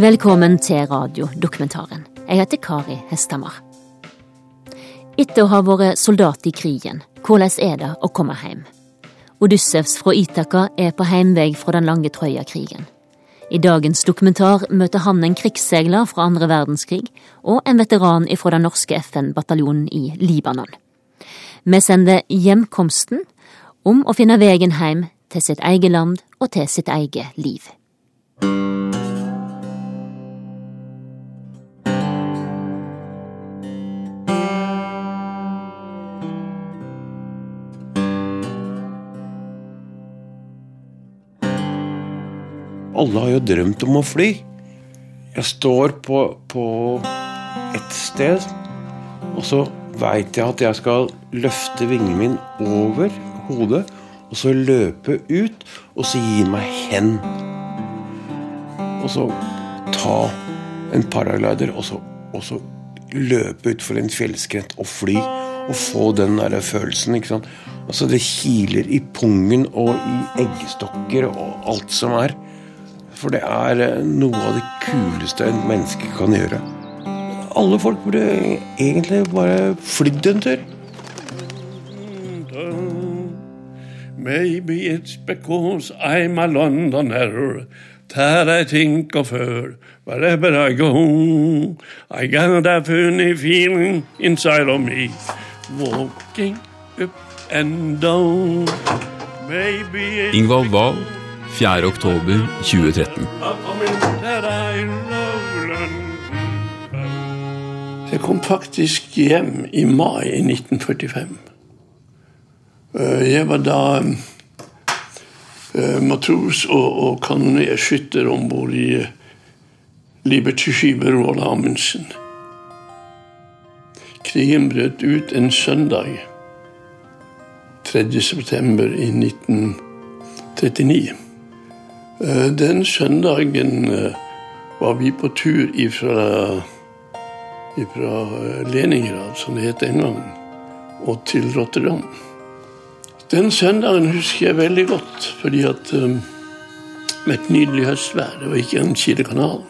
[0.00, 2.06] Velkommen til radiodokumentaren.
[2.28, 3.58] Jeg heter Kari Hestamar.
[5.20, 8.62] Etter å ha vært soldat i krigen, hvordan er det å komme hjem?
[9.44, 12.86] Odyssevs fra Itaka er på heimvei fra den lange Trøya-krigen.
[13.52, 17.10] I dagens dokumentar møter han en krigsseiler fra andre verdenskrig
[17.42, 20.72] og en veteran fra den norske FN-bataljonen i Libanon.
[21.64, 23.26] Vi sender hjemkomsten
[23.84, 27.68] om å finne veien hjem til sitt eget land og til sitt eget liv.
[43.00, 44.28] Alle har jo drømt om å fly.
[45.32, 46.18] Jeg står på,
[46.52, 46.64] på
[47.72, 48.44] et sted,
[49.30, 49.62] og så
[50.00, 53.08] veit jeg at jeg skal løfte vingen min over
[53.46, 53.86] hodet,
[54.28, 55.64] og så løpe ut,
[55.96, 57.14] og så gi meg hen.
[59.00, 59.24] Og så
[59.96, 60.18] ta
[60.92, 62.02] en paraglider, og så,
[62.36, 62.60] og så
[63.16, 65.16] løpe utfor en fjellskrent og fly.
[65.70, 67.16] Og få den der følelsen.
[67.16, 67.48] ikke sant?
[67.86, 72.36] Altså Det kiler i pungen og i eggstokker og alt som er.
[73.20, 76.60] For det er eh, noe av det kuleste en menneske kan gjøre.
[77.60, 78.24] Alle folk burde
[78.80, 80.62] egentlig bare flydd en tur.
[84.20, 87.66] Maybe it's because I'm a Londoner
[88.08, 91.76] that I think of her wherever I go.
[92.10, 95.10] I got a funny feeling inside of me,
[95.78, 96.58] walking
[97.00, 97.10] up
[97.50, 98.66] and down.
[99.48, 100.96] Maybe it's Ingvald Wahl,
[101.52, 101.86] 4.
[101.86, 103.26] oktober 2013.
[104.22, 106.18] that I love London.
[108.12, 111.38] Jeg kom faktisk hjem i mai i 1945.
[112.94, 114.02] Eh, Jeg var da
[115.74, 119.06] eh, matros og, og kanonerskytter om bord i
[120.24, 122.06] Libertyskipet Liberty-skipet Roald Amundsen.
[124.24, 126.06] Krigen brøt ut en søndag
[127.84, 128.02] 3.
[132.58, 134.12] Den søndagen eh,
[134.80, 136.60] var vi på tur ifra
[137.94, 138.28] fra
[138.72, 140.26] Leningrad, som det het den gangen,
[141.08, 142.02] og til Rotterdam.
[143.30, 145.92] Den søndagen husker jeg veldig godt, fordi at
[147.26, 149.60] med et nydelig høstvær, det var ikke en kilekanal.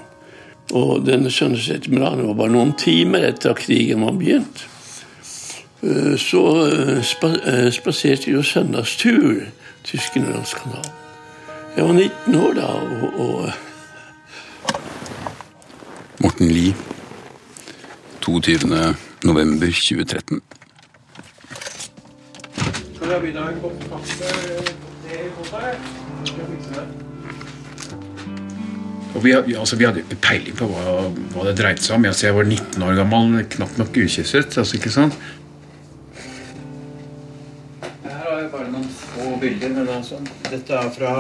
[0.72, 4.65] Og denne søndagsettermiddagen var bare noen timer etter at krigen var begynt.
[6.19, 6.44] Så
[7.06, 7.34] spa,
[7.75, 9.44] spaserte vi jo søndagstur
[9.84, 11.00] til Skinnerlandskanalen.
[11.76, 13.50] Jeg var 19 år da, og, og
[16.20, 16.75] Morten Lie,
[18.20, 18.58] 22.
[19.25, 20.41] november 2013.
[29.14, 30.92] Og vi, vi- altså, vi hadde jo ikke peiling på hva,
[31.34, 32.04] hva det dreide seg om.
[32.06, 34.58] Altså, jeg var 19 år gammel, knapt nok ukysset.
[34.58, 35.16] Altså, ikke sant?
[39.20, 39.76] Få bilder.
[39.76, 40.20] Men altså,
[40.50, 41.14] dette er fra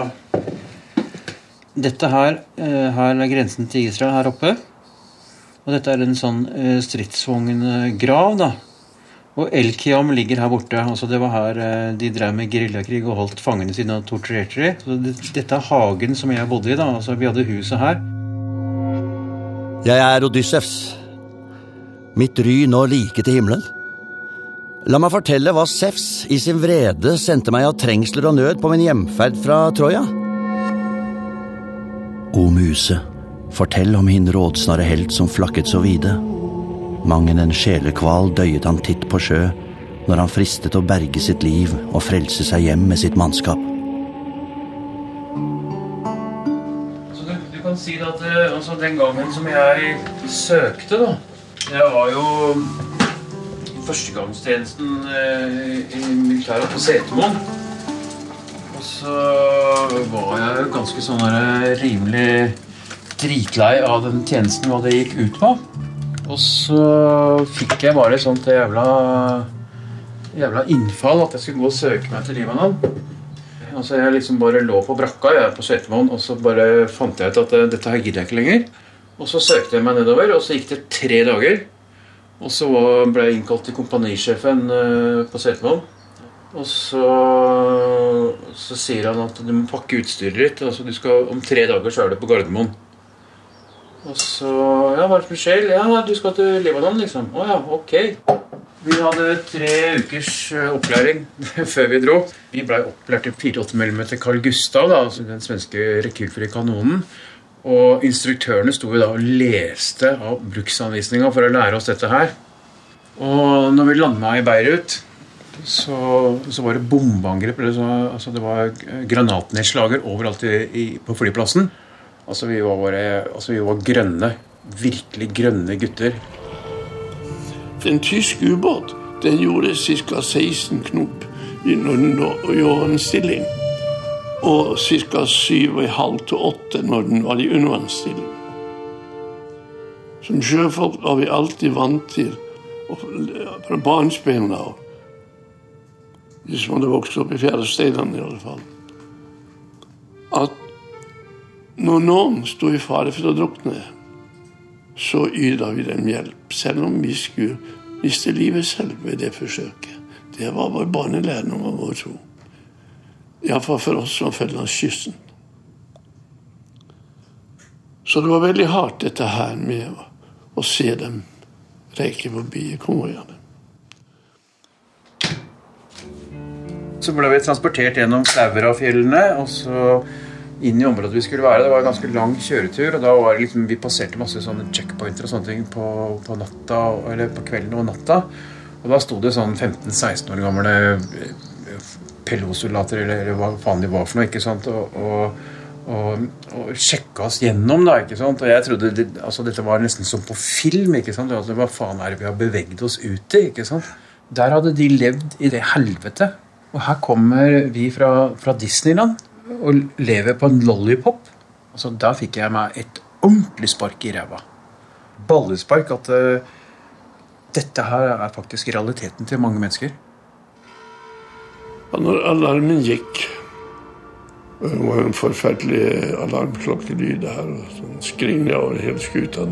[1.80, 4.56] Dette her, eh, her er grensen til Israel her oppe.
[5.64, 8.50] Og dette er en sånn eh, stridsvogngrav, da.
[9.38, 10.76] Og Elkiam ligger her borte.
[10.76, 14.60] altså Det var her eh, de drev med geriljakrig og holdt fangene sine og torturerte
[14.60, 15.12] dem.
[15.14, 16.76] Så dette er hagen som jeg bodde i.
[16.76, 18.00] da, altså Vi hadde huset her.
[19.86, 20.96] Jeg er Odyssevs.
[22.16, 23.62] Mitt ry når like til himmelen.
[24.88, 28.68] La meg fortelle hva Sefs i sin vrede sendte meg av trengsler og nød på
[28.72, 30.00] min hjemferd fra Troja.
[32.32, 32.96] O muse,
[33.52, 36.14] fortell om hin rådsnare helt som flakket så vide.
[37.04, 39.42] Mangen en sjelekval døyet han titt på sjø,
[40.08, 43.60] når han fristet å berge sitt liv og frelse seg hjem med sitt mannskap.
[47.12, 49.92] Så du, du kan si at eh, altså, den gangen som jeg
[50.24, 51.12] søkte, da
[51.70, 52.24] Jeg var jo
[53.86, 57.36] førstegangstjenesten eh, i militæret på Setermoen.
[58.76, 59.14] Og så
[60.12, 62.52] var jeg ganske sånn der, rimelig
[63.20, 65.54] dritlei av den tjenesten, hva det gikk ut på.
[66.30, 66.82] Og så
[67.58, 68.84] fikk jeg bare et sånt jævla
[70.38, 72.76] jævla innfall at jeg skulle gå og søke meg til Libanon.
[73.70, 77.32] Altså Jeg liksom bare lå på brakka jeg på Setermoen, og så bare fant jeg
[77.32, 78.64] ut at eh, dette her gidder jeg ikke lenger.
[79.20, 81.60] Og så søkte jeg meg nedover, og så gikk det tre dager.
[82.40, 82.68] Og så
[83.12, 85.82] ble jeg innkalt til kompanisjefen eh, på Setermoen.
[86.50, 87.02] Og så,
[88.58, 90.62] så sier han at du må pakke utstyret ditt.
[90.66, 92.72] Altså du skal, Om tre dager så er du på Gardermoen.
[94.08, 94.50] Og så
[94.96, 95.68] Ja, hva er det som skjer?
[95.76, 97.28] Ja, du skal til Libanon, liksom.
[97.36, 97.94] Å ja, ok.
[98.80, 101.26] Vi hadde tre ukers eh, opplæring
[101.74, 102.14] før vi dro.
[102.54, 107.04] Vi blei opplært i 4-8 mm Carl Gustav, da, altså den svenske rekylfrie kanonen.
[107.68, 112.32] Og instruktørene sto jo da og leste av bruksanvisninga for å lære oss dette her.
[113.20, 114.96] Og når vi landa i Beirut,
[115.64, 115.98] så,
[116.48, 117.60] så var det bombeangrep.
[117.60, 118.72] Altså det var
[119.10, 121.68] granatnedslager overalt i, i, på flyplassen.
[122.30, 123.04] Altså vi, var bare,
[123.34, 124.34] altså vi var grønne.
[124.80, 126.16] Virkelig grønne gutter.
[127.88, 130.20] En tysk ubåt den gjorde ca.
[130.24, 131.24] 16 knop
[131.68, 133.59] i overvannsstilling.
[134.42, 135.24] Og ca.
[135.28, 138.28] 7,5 til 8 når den var i undervannsstilling.
[140.24, 142.32] Som sjøfolk var vi alltid vant til
[143.66, 144.78] fra barnsben av
[146.48, 148.62] Hvis man hadde vokst opp i fjæresteinene, i alle fall.
[150.34, 150.56] At
[151.78, 153.76] når noen sto i fare for å drukne,
[154.98, 156.52] så yta vi dem hjelp.
[156.52, 157.58] Selv om vi skulle
[158.02, 159.96] miste livet selv ved det forsøket.
[160.36, 162.16] Det var vår barnelærdom og vår tro.
[163.42, 165.16] Iallfall for oss som følger langs kysten.
[168.04, 170.06] Så det var veldig hardt, dette her med å,
[170.58, 171.22] å se dem
[171.98, 173.36] reike forbi konvoiene.
[177.00, 179.84] Så ble vi transportert gjennom Klauvera-fjellene og så
[180.60, 181.64] inn i området vi skulle være.
[181.64, 184.66] Det var en ganske lang kjøretur, og da var det liksom, vi passerte masse sånne
[184.76, 185.86] checkpointer og sånne ting på,
[186.26, 186.80] på, natta,
[187.12, 188.20] eller på kvelden og natta.
[188.80, 190.74] Og da sto det sånn 15-16 år gamle
[192.30, 195.40] pellosoldater, eller hva faen de var for noe, ikke sant, og, og,
[195.90, 198.44] og, og sjekka oss gjennom, da, ikke sant.
[198.44, 201.34] Og jeg trodde det, altså, dette var nesten som på film, ikke sant.
[201.34, 203.90] Altså, hva faen er det vi har beveget oss ut i, ikke sant.
[204.30, 206.30] Der hadde de levd i det helvete.
[206.70, 209.18] Og her kommer vi fra, fra Disneyland
[209.58, 211.26] og lever på en lollipop.
[211.74, 214.38] Altså, da fikk jeg meg et ordentlig spark i ræva.
[215.28, 215.90] Ballespark.
[215.96, 216.60] At uh,
[217.54, 219.90] dette her er faktisk realiteten til mange mennesker.
[221.90, 223.24] Når alarmen gikk
[224.60, 227.48] Det var en forferdelig alarmklokkelyd her.
[227.48, 229.46] og sånn Skringla over hele skuta.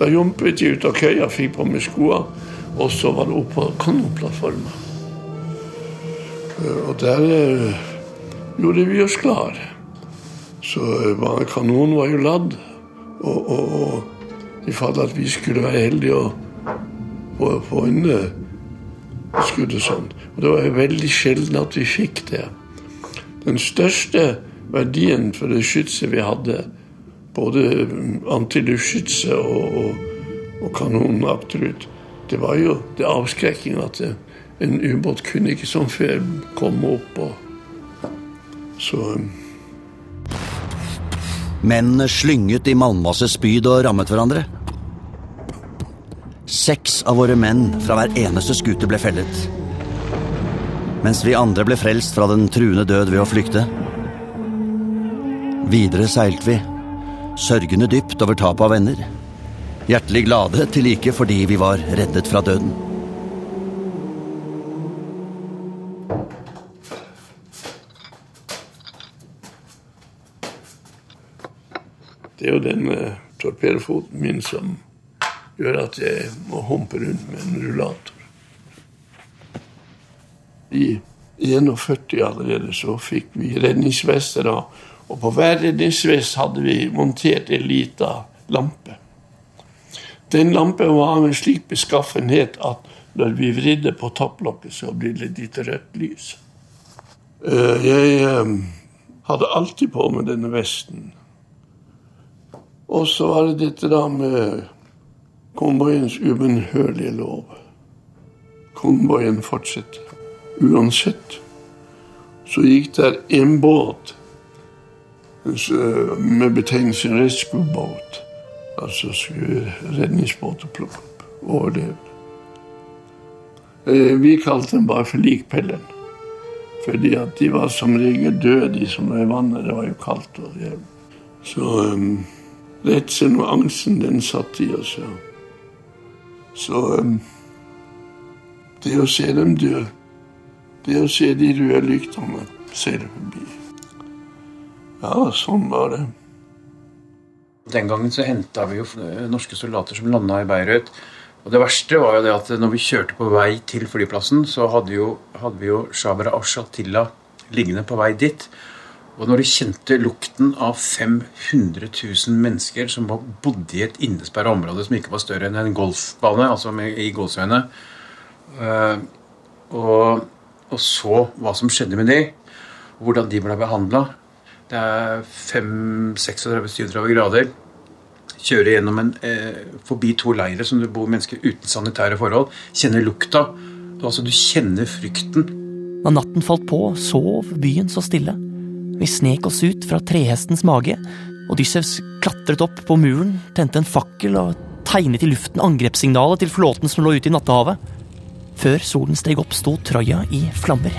[0.00, 2.24] Da jumpet jeg ut av køya, fikk på meg skoene,
[2.80, 4.72] og så var det opp på kanonplattforma.
[6.88, 7.84] Og der eh,
[8.56, 9.56] gjorde vi oss klar.
[10.64, 10.80] Så
[11.12, 12.56] eh, kanonen var jo ladd.
[13.20, 17.84] Og, og, og i fall at vi skulle være heldige og få
[19.46, 20.10] skuddet sånn.
[20.34, 22.46] Og det var veldig sjelden at vi fikk det.
[23.44, 24.40] Den største
[24.70, 26.64] verdien for det skytset vi hadde,
[27.34, 27.86] både
[28.30, 30.00] antiluftskytset og, og,
[30.60, 31.86] og kanonen akterut,
[32.30, 34.14] det var jo det avskrekkingen at det,
[34.60, 36.20] en ubåt kunne ikke som før
[36.58, 37.38] komme opp og
[38.80, 38.96] Så
[41.60, 44.46] Mennene slynget i malmmasse spyd og rammet hverandre.
[46.50, 49.42] Seks av våre menn fra hver eneste skute ble fellet.
[51.04, 53.62] Mens vi andre ble frelst fra den truende død ved å flykte.
[55.70, 56.56] Videre seilte vi,
[57.38, 58.98] sørgende dypt over tapet av venner.
[59.86, 62.74] Hjertelig glade til like fordi vi var reddet fra døden.
[72.40, 74.80] Det er jo den uh, torpedofoten min som
[75.60, 78.16] gjør at jeg må humpe rundt med en rullator.
[80.70, 81.00] I
[81.40, 84.48] 41 allerede så fikk vi redningsvester.
[85.10, 88.12] Og på hver redningsvest hadde vi montert en lita
[88.48, 88.96] lampe.
[90.32, 92.86] Den lampen var av en slik beskaffenhet at
[93.18, 96.34] når vi vridde på topplokket, så ble det litt rødt lys.
[97.42, 98.52] Uh, jeg uh,
[99.26, 101.10] hadde alltid på meg denne vesten.
[102.90, 104.62] Og så var det dette da med
[105.60, 107.44] konvoiens ubønnhørlige lov.
[108.74, 110.16] Konvoien fortsetter.
[110.60, 111.40] Uansett
[112.48, 114.16] så gikk der en båt
[116.18, 118.18] med betegnelsen rescue boat,
[118.82, 122.10] altså skulle redningsbåter plukke opp overlevende.
[124.20, 125.80] Vi kalte den bare for likpellen.
[126.84, 129.64] Fordi at de var som regel døde, de som var i vannet.
[129.64, 130.86] Det var jo kaldt og jævlig.
[131.44, 131.60] Så
[131.94, 132.26] um,
[132.84, 134.98] redselen og angsten, den satt i oss.
[134.98, 135.29] Ja.
[136.58, 137.00] Så
[138.84, 139.84] det å se dem dø,
[140.86, 143.46] det å se de røde lyktene seile forbi
[145.00, 146.02] Ja, sånn var det.
[147.70, 148.86] Den gangen så henta vi jo
[149.30, 150.90] norske soldater som landa i Beirut.
[151.44, 154.68] Og det verste var jo det at når vi kjørte på vei til flyplassen, så
[154.72, 157.06] hadde, jo, hadde vi jo Shabra Ashatilla
[157.56, 158.44] liggende på vei dit.
[159.20, 163.08] Og når de kjente lukten av 500 000 mennesker som
[163.44, 167.58] bodde i et innesperra område som ikke var større enn en golfbane, altså i Gåsøyene,
[168.56, 168.96] uh,
[169.76, 170.24] og,
[170.70, 172.20] og, så hva som skjedde med de,
[173.04, 174.06] hvordan de ble behandla,
[174.70, 177.48] Det er 5-36-37 grader.
[178.38, 182.52] Kjører gjennom en, eh, forbi to leirer som du bor mennesker uten sanitære forhold.
[182.72, 183.48] Kjenner lukta.
[183.98, 185.50] Altså, du kjenner frykten.
[186.04, 188.49] Da natten falt på, sov byen så stille.
[189.00, 190.92] Vi snek oss ut fra trehestens mage.
[191.50, 196.92] Odyssevs klatret opp på muren, tente en fakkel og tegnet i luften angrepssignalet til flåten
[196.92, 197.80] som lå ute i Nattehavet.
[198.60, 200.92] Før solen steg opp, sto Troja i flammer.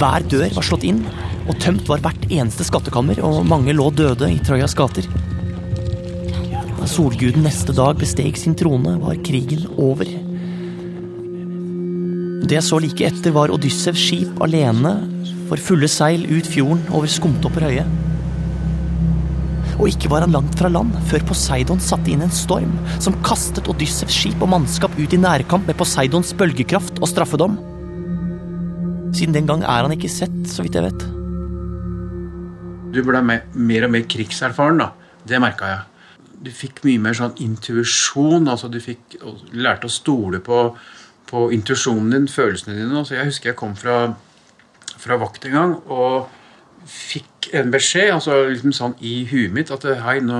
[0.00, 1.04] Hver dør var slått inn,
[1.44, 5.04] og tømt var hvert eneste skattekammer, og mange lå døde i Trojas gater.
[6.80, 10.08] Da solguden neste dag besteg sin trone, var krigen over.
[12.44, 15.02] Det jeg så like etter, var Odyssevs skip alene
[15.54, 17.84] for fulle seil ut fjorden over Skumtopper høye.
[19.74, 23.68] Og ikke var han langt fra land før Poseidon satte inn en storm som kastet
[23.70, 27.58] Odyssevs skip og mannskap ut i nærkamp med Poseidons bølgekraft og straffedom.
[29.14, 31.06] Siden den gang er han ikke sett, så vidt jeg vet.
[32.94, 33.46] Du ble mer,
[33.86, 34.90] og mer krigserfaren, da.
[35.26, 36.10] Det merka jeg.
[36.44, 38.50] Du fikk mye mer sånn intuisjon.
[38.50, 39.18] Altså du fikk,
[39.54, 40.66] lærte å stole på,
[41.30, 42.94] på intuisjonen din, følelsene dine.
[43.02, 44.14] Altså jeg husker jeg kom fra,
[45.04, 46.32] fra vakt en gang og
[46.88, 50.38] fikk en beskjed altså liksom sånn i huet mitt at hei, nå,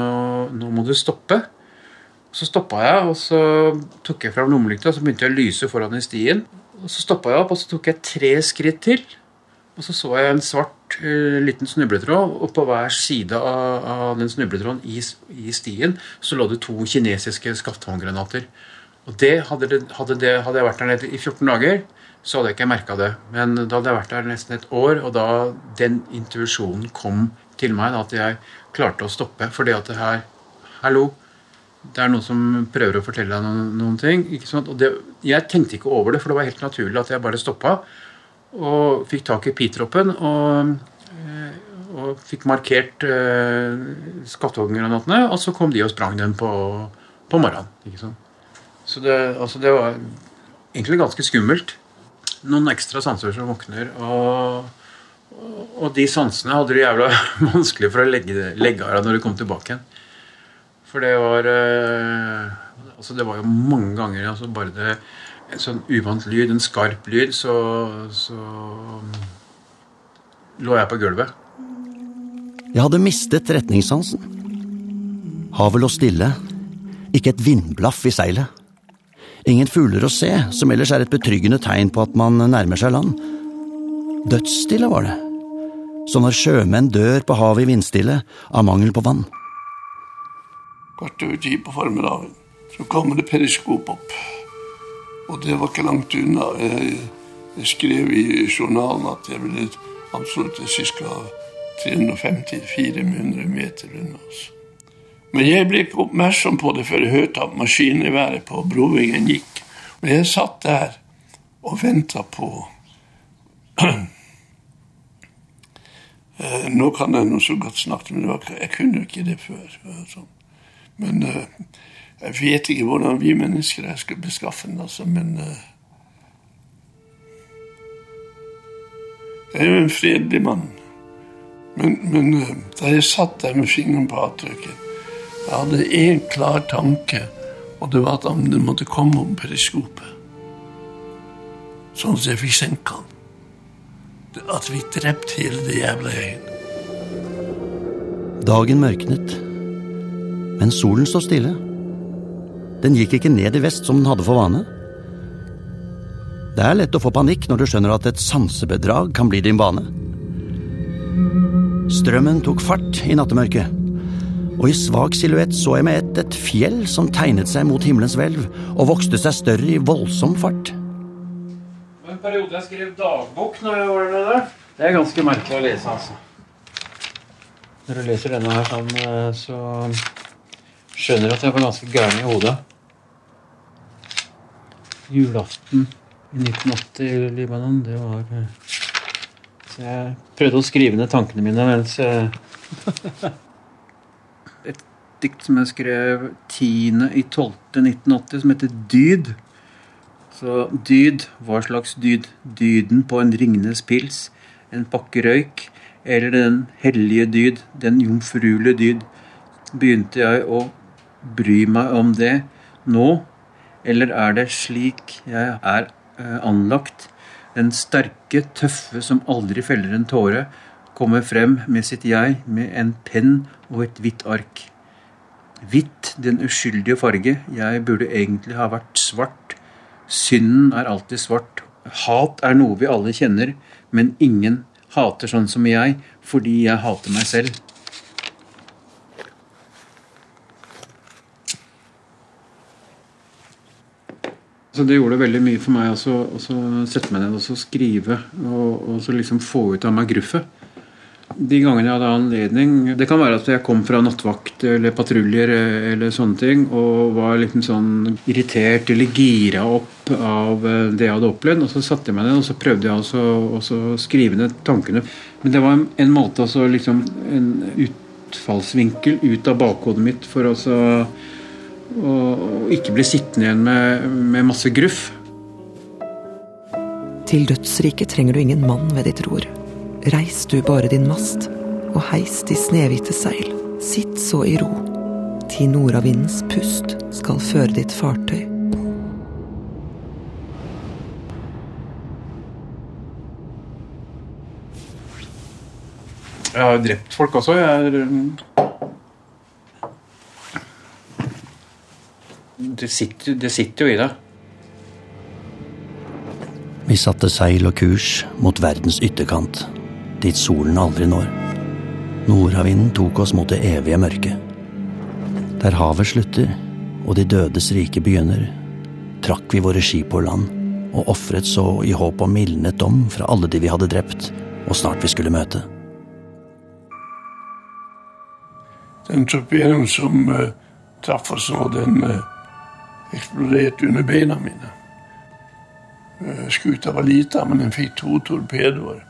[0.53, 1.43] nå må du stoppe.
[2.35, 3.41] Så stoppa jeg, og så
[4.07, 6.43] tok jeg fram lommelykta og så begynte jeg å lyse foran i stien.
[6.83, 9.05] Og Så stoppa jeg opp, og så tok jeg tre skritt til.
[9.75, 14.19] Og så så jeg en svart uh, liten snubletråd, og på hver side av, av
[14.21, 15.01] den snubletråden i,
[15.35, 18.47] i, stien så lå det to kinesiske skatthåndgranater.
[19.07, 21.83] Og det hadde, det, hadde, det, hadde jeg vært der nede i 14 dager,
[22.25, 23.11] så hadde jeg ikke merka det.
[23.35, 25.27] Men da hadde jeg vært der nesten et år, og da
[25.79, 27.29] den intuisjonen kom
[27.61, 28.39] til meg, da, at jeg
[28.77, 29.51] klarte å stoppe.
[29.53, 30.25] Fordi at det her
[30.85, 31.07] Hallo,
[31.97, 32.41] det er noen som
[32.73, 34.25] prøver å fortelle deg noen, noen ting.
[34.61, 34.91] Og det,
[35.25, 37.77] jeg tenkte ikke over det, for det var helt naturlig at jeg bare stoppa.
[38.55, 40.75] Og fikk tak i pitroppen og,
[41.13, 41.55] eh,
[41.97, 43.81] og fikk markert eh,
[44.33, 45.25] skatthoggergranatene.
[45.31, 46.51] Og så kom de og sprang dem på,
[47.33, 48.17] på morgenen.
[48.85, 49.97] Så det, altså det var
[50.75, 51.77] egentlig ganske skummelt.
[52.45, 53.93] Noen ekstra sanser som våkner.
[53.99, 54.73] og
[55.35, 57.09] og de sansene hadde du jævla
[57.55, 59.85] vanskelig for å legge, av deg når du kom tilbake igjen.
[60.87, 62.53] For det var eh,
[62.95, 64.93] altså Det var jo mange ganger altså bare det,
[65.51, 67.55] en sånn uvant lyd, en skarp lyd, så,
[68.15, 68.39] så
[70.65, 71.35] lå jeg på gulvet.
[72.75, 74.23] Jeg hadde mistet retningssansen.
[75.55, 76.31] Havet lå stille.
[77.15, 78.64] Ikke et vindblaff i seilet.
[79.51, 82.95] Ingen fugler å se, som ellers er et betryggende tegn på at man nærmer seg
[82.95, 83.15] land.
[84.33, 85.17] Dødsstille var det.
[86.09, 89.25] Som når sjømenn dør på havet i vindstille av mangel på vann
[91.05, 92.31] kvart over ti på formiddagen.
[92.77, 94.13] Så kommer det periskop opp.
[95.29, 96.51] Og det var ikke langt unna.
[96.59, 96.97] Jeg,
[97.57, 99.69] jeg skrev i journalen at jeg ville
[100.15, 101.15] absolutt ca.
[101.85, 104.54] 350-400 meter unna oss.
[105.35, 109.65] Men jeg ble ikke oppmerksom på det før jeg hørte at maskingeværet på Brovingen gikk.
[110.03, 110.91] Og jeg satt der
[111.65, 112.49] og venta på
[116.39, 119.67] eh, Nå kan jeg noe så godt snakke, men jeg kunne jo ikke det før.
[120.13, 120.31] Sånn.
[121.03, 121.43] Men uh,
[122.21, 125.57] jeg vet ikke hvordan vi mennesker er skal den, altså, men uh,
[129.55, 130.63] Jeg er jo en fredelig mann.
[131.77, 132.33] Men, men
[132.79, 134.84] da jeg satt der med fingeren på avtrykket,
[135.45, 137.27] jeg hadde én klar tanke,
[137.81, 140.15] og det var at han måtte komme om periskopet.
[141.95, 143.11] Sånn at jeg fikk senka han.
[144.51, 146.49] At vi drepte hele det jævla gjengen.
[148.45, 149.37] Dagen mørknet.
[150.59, 151.53] Men solen står stille.
[152.83, 154.65] Den gikk ikke ned i vest som den hadde for vane.
[156.55, 159.59] Det er lett å få panikk når du skjønner at et sansebedrag kan bli din
[159.61, 159.87] vane.
[161.95, 163.84] Strømmen tok fart i nattemørket,
[164.59, 168.17] og i svak silhuett så jeg med ett et fjell som tegnet seg mot himmelens
[168.19, 168.45] hvelv
[168.75, 170.71] og vokste seg større i voldsom fart.
[170.71, 174.47] Det var en periode jeg skrev dagbok når jeg var der.
[174.75, 176.17] Det er ganske merkelig å lese, altså.
[177.85, 179.59] Når du leser denne her sånn, eh, så
[180.95, 182.55] skjønner du at jeg var ganske gæren i hodet.
[185.13, 185.87] Julaften
[186.33, 188.73] i 1980 i Libanon, det var eh,
[189.69, 191.99] Så jeg prøvde å skrive ned tankene mine mens
[195.25, 199.35] dikt som jeg skrev 10.12.1980, som heter Dyd.
[200.35, 202.27] Så dyd, hva slags dyd?
[202.59, 204.29] Dyden på en Ringnes pils,
[204.75, 205.69] en pakke røyk,
[206.05, 209.05] eller den hellige dyd, den jomfruelige dyd,
[209.73, 210.67] begynte jeg å
[211.39, 212.35] bry meg om det
[212.85, 213.23] nå,
[213.85, 215.89] eller er det slik jeg er
[216.19, 217.09] eh, anlagt,
[217.55, 220.49] den sterke, tøffe som aldri feller en tåre,
[220.99, 224.69] kommer frem med sitt jeg med en penn og et hvitt ark.
[225.71, 227.39] Hvitt, den uskyldige farge.
[227.57, 229.57] Jeg burde egentlig ha vært svart.
[230.07, 231.63] Synden er alltid svart.
[232.05, 233.55] Hat er noe vi alle kjenner,
[233.91, 237.63] men ingen hater sånn som jeg, fordi jeg hater meg selv.
[244.75, 245.99] Så det gjorde veldig mye for meg å
[246.91, 248.19] sette meg ned og skrive.
[248.43, 250.64] Og, og liksom få ut av meg gruffet.
[251.35, 255.51] De gangene jeg hadde anledning Det kan være at jeg kom fra nattvakt eller patruljer
[255.95, 257.89] eller sånne ting og var liksom sånn
[258.31, 261.65] irritert eller gira opp av eh, det jeg hadde opplevd.
[261.67, 265.03] Og så satte jeg meg ned og så prøvde jeg også å skrive ned tankene.
[265.43, 267.03] Men det var en måte altså liksom
[267.35, 267.49] En
[267.87, 270.55] utfallsvinkel ut av bakhodet mitt for å
[272.75, 275.09] ikke bli sittende igjen med, med masse gruff.
[277.31, 279.64] Til dødsriket trenger du ingen mann ved ditt ror.
[280.13, 281.47] Reis du bare din mast,
[281.97, 283.55] og heis de snehvite seil.
[283.81, 284.69] Sitt så i ro,
[285.49, 288.43] til nordavindens pust skal føre ditt fartøy.
[296.51, 297.55] Jeg har drept folk også.
[297.57, 297.97] Jeg er
[302.83, 304.21] det sitter, det sitter jo i deg.
[306.93, 309.65] Vi satte seil og kurs mot verdens ytterkant
[310.25, 311.29] dit solen aldri når.
[312.25, 314.41] Nordavinden tok oss mot det evige mørket.
[315.61, 316.49] Der havet slutter
[317.05, 318.47] og de dødes rike begynner,
[319.25, 320.49] trakk vi våre skip på land
[320.95, 324.31] og ofret så i håp om mildnet dom fra alle de vi hadde drept
[324.65, 325.61] og snart vi skulle møte.
[329.09, 330.47] Den torpedoen som uh,
[331.05, 332.23] traff oss nå, den uh,
[333.13, 334.71] eksploderte under beina mine.
[336.23, 339.03] Uh, skuta var lita, men den fikk to torpedoer.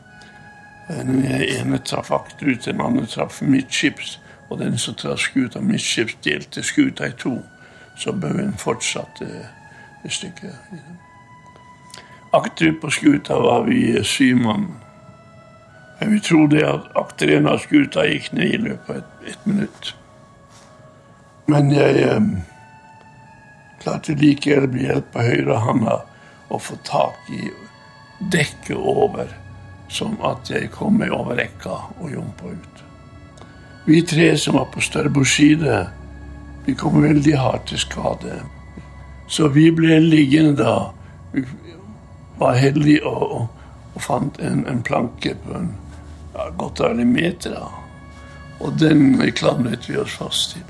[0.87, 4.19] Den ene traff akterut, den andre traff midtskips.
[4.49, 7.39] Og den som traff skuta midtskips, delte skuta i to.
[7.97, 9.27] Så baugen fortsatte
[10.05, 10.53] et stykke.
[12.33, 14.65] Akterut på skuta var vi syv mann.
[15.99, 19.45] Jeg vil tro det at akterenden av skuta gikk ned i løpet av et, et
[19.47, 19.93] minutt.
[21.47, 22.27] Men jeg eh,
[23.79, 25.95] klarte likevel med hjelp av høyrehånda
[26.51, 27.47] å få tak i
[28.33, 29.31] dekket over
[29.87, 32.83] som at jeg kom meg over rekka og jumpa ut.
[33.85, 35.85] Vi tre som var på Størbos side,
[36.65, 38.39] vi kom veldig hardt til skade.
[39.29, 40.77] Så vi ble liggende da.
[41.33, 41.43] Vi
[42.39, 43.51] var heldige og,
[43.93, 45.69] og, fant en, en, planke på en
[46.33, 47.53] ja, godt over en meter.
[47.53, 47.69] da.
[48.59, 50.65] Og den klamret vi oss fast til.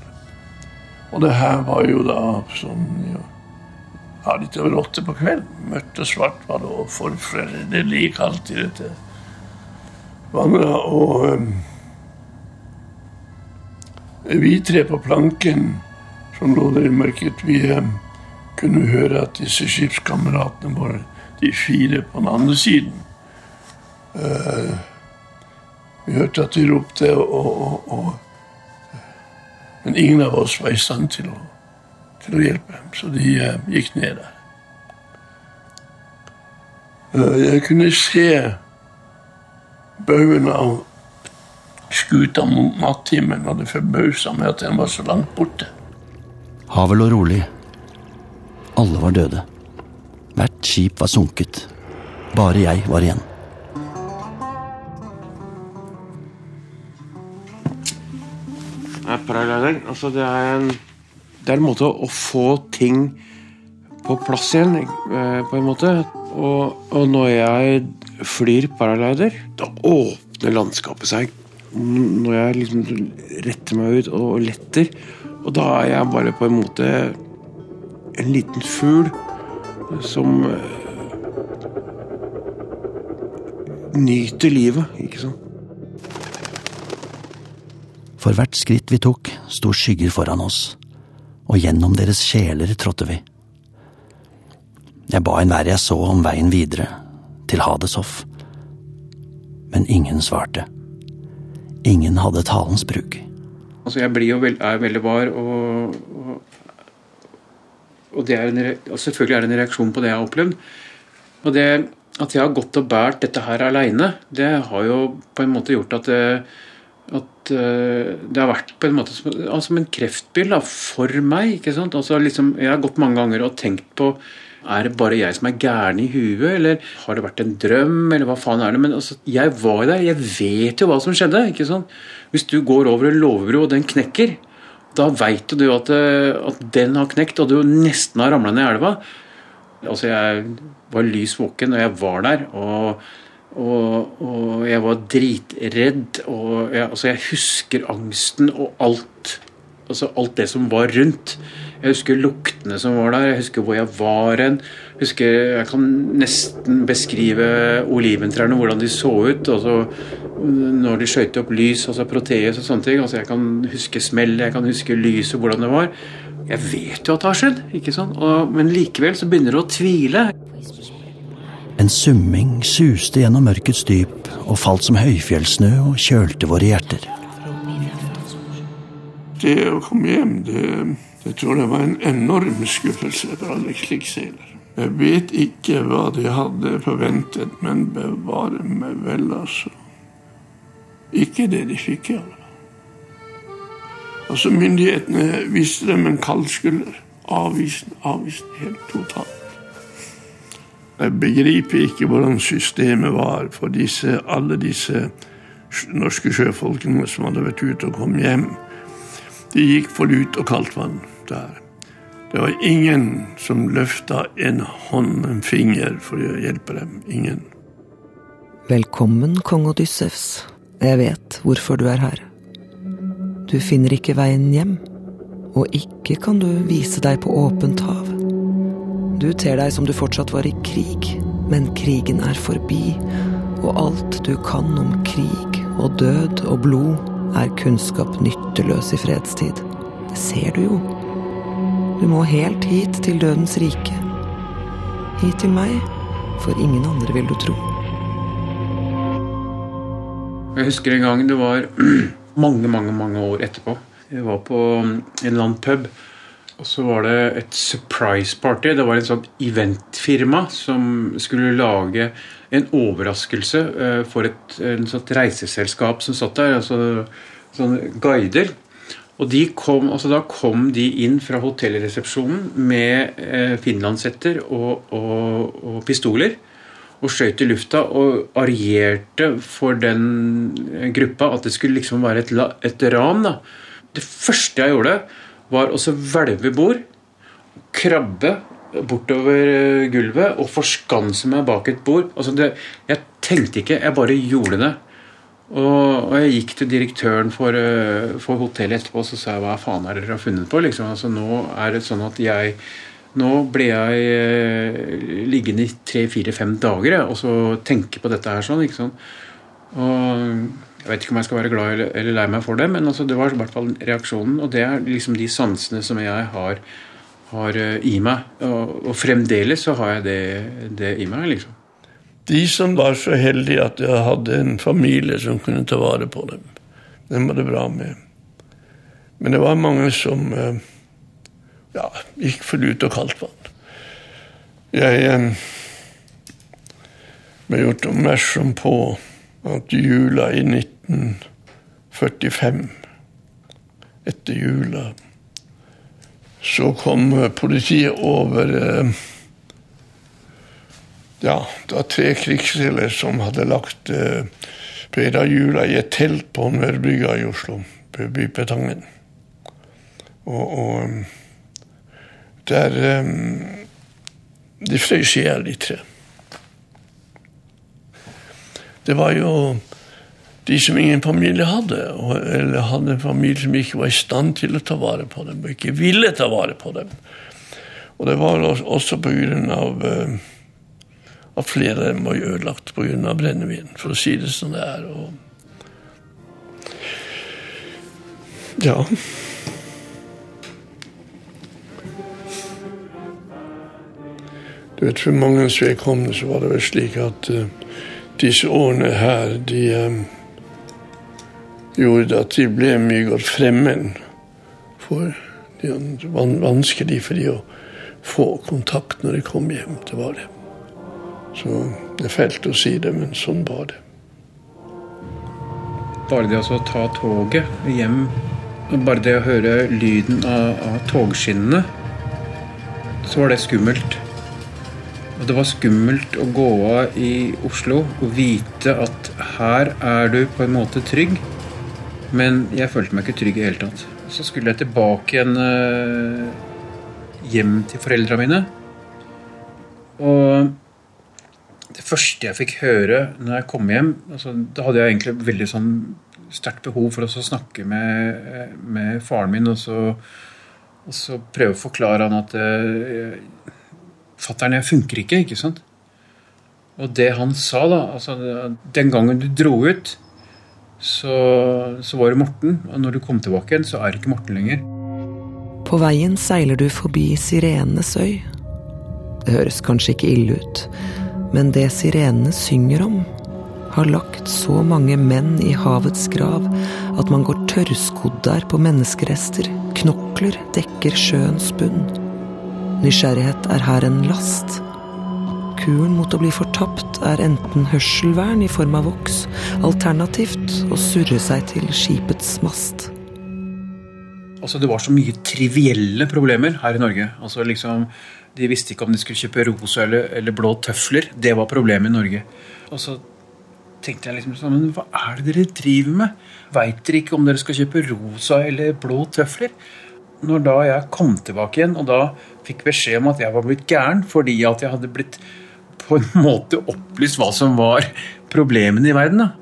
[1.12, 2.20] Og det her var jo da
[2.58, 5.48] sånn ja, litt over åtte på kvelden.
[5.72, 8.92] Mørkt og svart var det, og forferdelig kaldt i dette
[10.32, 11.54] vandra og um,
[14.26, 15.76] Vi tre på planken
[16.38, 17.92] som lå der i mørket, vi um,
[18.58, 21.00] kunne høre at disse skipskameratene våre,
[21.40, 22.92] de fire på den andre siden
[24.14, 24.74] uh,
[26.06, 28.14] Vi hørte at de ropte, og, og, og,
[29.84, 31.38] men ingen av oss var i stand til å,
[32.24, 34.32] til å hjelpe så de uh, gikk ned der.
[37.14, 38.30] Uh, jeg kunne se
[40.04, 40.84] baugen av
[41.90, 45.68] skuta mot nattimen, og det forbausa meg at den var så langt borte.
[46.74, 47.40] Havet lå rolig.
[48.76, 49.44] Alle var døde.
[50.36, 51.64] Hvert skip var sunket.
[52.36, 53.22] Bare jeg var igjen.
[59.16, 60.68] Altså, det er en
[61.46, 63.20] Det er en måte å få ting
[64.06, 65.92] på plass igjen, eh, på en måte.
[66.36, 67.82] Og, og når jeg
[68.26, 71.34] flyr paraglider, da åpner landskapet seg.
[71.76, 72.84] Når jeg liksom
[73.44, 74.90] retter meg ut og letter.
[75.44, 76.90] Og da er jeg bare på en måte
[78.16, 79.10] en liten fugl
[80.02, 80.54] som uh,
[83.94, 85.42] nyter livet, ikke sant.
[88.18, 90.74] For hvert skritt vi tok, sto skygger foran oss,
[91.46, 93.20] og gjennom deres sjeler trådte vi.
[95.12, 96.88] Jeg ba enhver jeg så om veien videre,
[97.46, 98.24] til Hadeshoff.
[99.74, 100.66] Men ingen svarte.
[101.86, 103.18] Ingen hadde talens bruk.
[103.86, 106.56] Altså, jeg blir jo veld, er veldig var, og, og,
[108.16, 110.56] og, en, og selvfølgelig er det en reaksjon på det jeg har opplevd.
[111.46, 111.68] Og det
[112.16, 114.98] at jeg har gått og båret dette her aleine, det har jo
[115.36, 116.20] på en måte gjort at det,
[117.14, 121.58] at eh, det har vært på en måte som, altså en kreftbil da, for meg.
[121.58, 121.94] ikke sant?
[121.98, 124.14] Altså liksom, Jeg har gått mange ganger og tenkt på
[124.68, 127.98] er det bare jeg som er gæren i huet, eller har det vært en drøm,
[128.12, 128.82] eller hva faen er det?
[128.82, 131.44] Men altså, jeg var der, jeg vet jo hva som skjedde.
[131.52, 131.92] ikke sant?
[132.32, 134.36] Hvis du går over en låvebro, og den knekker,
[134.96, 138.64] da veit du at, eh, at, den har knekt, og du nesten har ramla ned
[138.64, 138.96] i elva.
[139.84, 140.44] Altså, jeg
[140.92, 142.50] var lys våken, og jeg var der.
[142.56, 143.06] og
[143.56, 146.20] og, og, jeg var dritredd.
[146.28, 149.38] Og jeg, altså jeg husker angsten og alt.
[149.86, 151.38] Altså alt det som var rundt.
[151.82, 154.60] Jeg husker luktene som var der, jeg husker hvor jeg var hen.
[155.00, 155.82] Jeg, jeg kan
[156.16, 157.48] nesten beskrive
[157.92, 159.50] oliventrærne, hvordan de så ut.
[159.52, 159.82] Altså,
[160.36, 163.02] når de skøyt opp lys, altså proteus og sånne ting.
[163.04, 165.90] Altså, jeg kan huske smell, jeg kan huske lyset, hvordan det var.
[166.46, 168.16] Jeg vet jo at det har skjedd, ikke sant?
[168.22, 170.28] Og, men likevel så begynner du å tvile.
[171.76, 177.04] En summing suste gjennom mørkets dyp og falt som høyfjellssnø og kjølte våre hjerter.
[179.42, 180.62] Det å komme hjem, det,
[181.26, 184.52] det tror det var en enorm skuffelse for alle krigsseilere.
[184.76, 189.72] Jeg vet ikke hva de hadde forventet, men bevare meg vel, altså.
[191.12, 192.52] Ikke det de fikk, i alle fall.
[194.28, 197.02] Altså, myndighetene viste dem en kald skulder.
[197.28, 199.58] avvist avviste helt totalt.
[200.98, 205.10] Jeg begriper ikke hvordan systemet var for disse, alle disse
[205.88, 208.46] norske sjøfolkene som hadde vært ute og kom hjem.
[209.54, 211.62] De gikk for lut og kaldt vann der.
[212.32, 216.98] Det var ingen som løfta en hånd, en finger, for å hjelpe dem.
[217.08, 217.44] Ingen.
[218.68, 220.44] Velkommen, kong Odyssevs.
[220.82, 222.22] Jeg vet hvorfor du er her.
[223.46, 224.74] Du finner ikke veien hjem,
[225.56, 228.10] og ikke kan du vise deg på åpent hav.
[229.22, 231.14] Du ter deg som du fortsatt var i krig,
[231.48, 232.96] men krigen er forbi,
[233.62, 239.62] og alt du kan om krig og død og blod, er kunnskap nytteløs i fredstid.
[240.10, 240.82] Det ser du jo.
[242.00, 243.94] Du må helt hit til dødens rike.
[245.22, 245.72] Hit til meg,
[246.44, 247.54] for ingen andre vil du tro.
[250.56, 251.64] Jeg husker en gang det var
[252.44, 253.78] mange, mange, mange år etterpå.
[254.10, 255.88] Jeg var på en eller annen pub
[256.56, 258.72] og så var det et surprise party.
[258.76, 262.10] Det var et sånt eventfirma som skulle lage
[262.56, 266.54] en overraskelse eh, for et et reiseselskap som satt der.
[266.56, 267.04] altså
[267.56, 268.54] sånne guider.
[269.16, 275.78] Og kom, altså Da kom de inn fra hotellresepsjonen med eh, finlandshetter og, og, og,
[275.88, 276.36] pistoler.
[277.00, 282.34] Og skjøt i lufta og arierte for den gruppa at det skulle liksom være et,
[282.64, 283.24] et ran.
[283.24, 283.38] da.
[283.96, 284.98] Det første jeg gjorde,
[285.52, 286.84] var å hvelve bord,
[287.76, 288.36] krabbe
[288.84, 292.10] bortover eh, gulvet og forskanse meg bak et bord.
[292.16, 292.52] Altså det,
[292.88, 294.72] jeg tenkte ikke, jeg bare gjorde det.
[295.46, 299.44] Og, og jeg gikk til direktøren for, uh, for, hotellet etterpå og så sa jeg,
[299.44, 300.62] hva faen er dere har funnet på?
[300.64, 300.90] Liksom.
[300.90, 302.58] Altså, nå er det sånn at jeg
[303.16, 307.30] Nå ble jeg uh, liggende i tre-fire-fem dager og så
[307.64, 308.66] tenke på dette her sånn.
[308.66, 308.90] ikke sånn.
[309.80, 312.86] Og jeg vet ikke om jeg skal være glad eller lei meg for det, men
[312.86, 314.36] altså, det var i hvert fall reaksjonen.
[314.38, 316.60] Og det er liksom de sansene som jeg har,
[317.32, 318.28] har eh, i meg.
[318.46, 320.20] Og, og, fremdeles så har jeg det,
[320.78, 321.56] det, i meg, liksom.
[322.26, 326.24] De som var så heldige at jeg hadde en familie som kunne ta vare på
[326.30, 326.40] dem,
[327.08, 327.94] dem var det bra med.
[329.18, 330.54] Men det var mange som eh,
[331.76, 333.50] ja, gikk for lut og kaldt vann.
[334.74, 335.30] Jeg eh,
[337.46, 338.98] ble gjort oppmerksom på
[339.46, 342.68] at jula i 1945,
[344.10, 344.94] etter jula,
[346.42, 348.90] så kom politiet over eh,
[351.26, 354.28] Ja, det var tre krigsseilere som hadde lagt eh,
[354.94, 357.56] feira jula i et telt på Mørbrygga i Oslo,
[357.90, 358.84] på Bypetangen.
[360.30, 361.16] Og, og eh,
[362.46, 362.76] der
[364.70, 365.80] De frøs i hjel, de tre.
[368.86, 369.32] Det var jo
[370.46, 371.80] de som ingen familie hadde,
[372.38, 375.42] eller hadde en familie som ikke var i stand til å ta vare på dem,
[375.42, 376.94] og ikke ville ta vare på dem.
[377.98, 380.16] Og det var også på grunn av uh,
[381.36, 383.14] at flere av dem var ødelagt pga.
[383.14, 384.84] brennevin, for å si det som det er.
[384.88, 385.12] Og
[388.64, 388.86] ja.
[394.76, 397.46] Du vet, For manges vedkommende så var det vel slik at uh,
[398.20, 400.04] disse årene her, de um,
[401.76, 403.96] gjorde at de ble mye godt fremmed
[404.88, 405.14] for
[405.60, 405.70] det
[406.04, 407.38] var vanskelig for de å
[408.06, 409.78] få kontakt når de kom hjem.
[409.88, 410.28] Det var det.
[411.36, 411.66] Så
[411.98, 413.82] det er fælt å si det, men sånn var det.
[416.10, 418.06] Bare det å ta toget hjem,
[418.86, 421.64] bare det å høre lyden av, av togskinnene,
[423.06, 423.98] så var det skummelt.
[425.16, 427.12] Og det var skummelt å gå av i
[427.48, 431.16] Oslo og vite at her er du på en måte trygg.
[432.16, 433.86] Men jeg følte meg ikke trygg i hele tatt.
[434.12, 436.28] Så skulle jeg tilbake igjen eh,
[437.32, 438.44] hjem til foreldra mine.
[439.98, 440.52] Og
[441.76, 445.48] det første jeg fikk høre når jeg kom hjem altså, Da hadde jeg egentlig veldig
[445.50, 445.70] sånn
[446.32, 451.60] sterkt behov for å snakke med, med faren min og så, og så prøve å
[451.60, 453.20] forklare han at eh,
[454.16, 455.60] Fattern, jeg funker ikke, ikke sant?
[456.80, 458.16] Og det han sa, da altså,
[458.74, 459.92] Den gangen du dro ut,
[460.80, 461.16] så,
[461.80, 462.58] så var det Morten.
[462.70, 464.64] Og når du kom tilbake igjen, så er det ikke Morten lenger.
[465.66, 468.20] På veien seiler du forbi Sirenenes øy.
[469.24, 470.66] Det høres kanskje ikke ille ut,
[471.36, 473.00] men det sirenene synger om,
[473.76, 476.46] har lagt så mange menn i havets grav
[476.96, 479.50] at man går tørrskodd der på menneskerester.
[479.76, 481.84] Knokler dekker sjøens bunn.
[482.80, 484.62] Nysgjerrighet er her en last.
[485.60, 489.24] Kuren mot å bli fortapt er enten hørselvern i form av voks,
[489.60, 492.88] alternativt å surre seg til skipets mast.
[494.40, 497.10] Altså, det var så mye trivielle problemer her i Norge.
[497.20, 497.88] Altså, liksom,
[498.36, 501.08] de visste ikke om de skulle kjøpe rosa eller, eller blå tøfler.
[501.16, 502.22] Det var problemet i Norge.
[502.70, 502.98] Og så
[503.84, 506.28] tenkte jeg liksom sånn Men hva er det dere driver med?
[506.54, 509.54] Veit dere ikke om dere skal kjøpe rosa eller blå tøfler?
[510.26, 511.98] Når da jeg kom tilbake igjen, og da
[512.46, 515.18] fikk beskjed om at jeg var blitt gæren fordi at jeg hadde blitt
[515.86, 517.88] på en måte opplyst hva som var
[518.32, 519.24] problemene i verden.
[519.24, 519.32] da.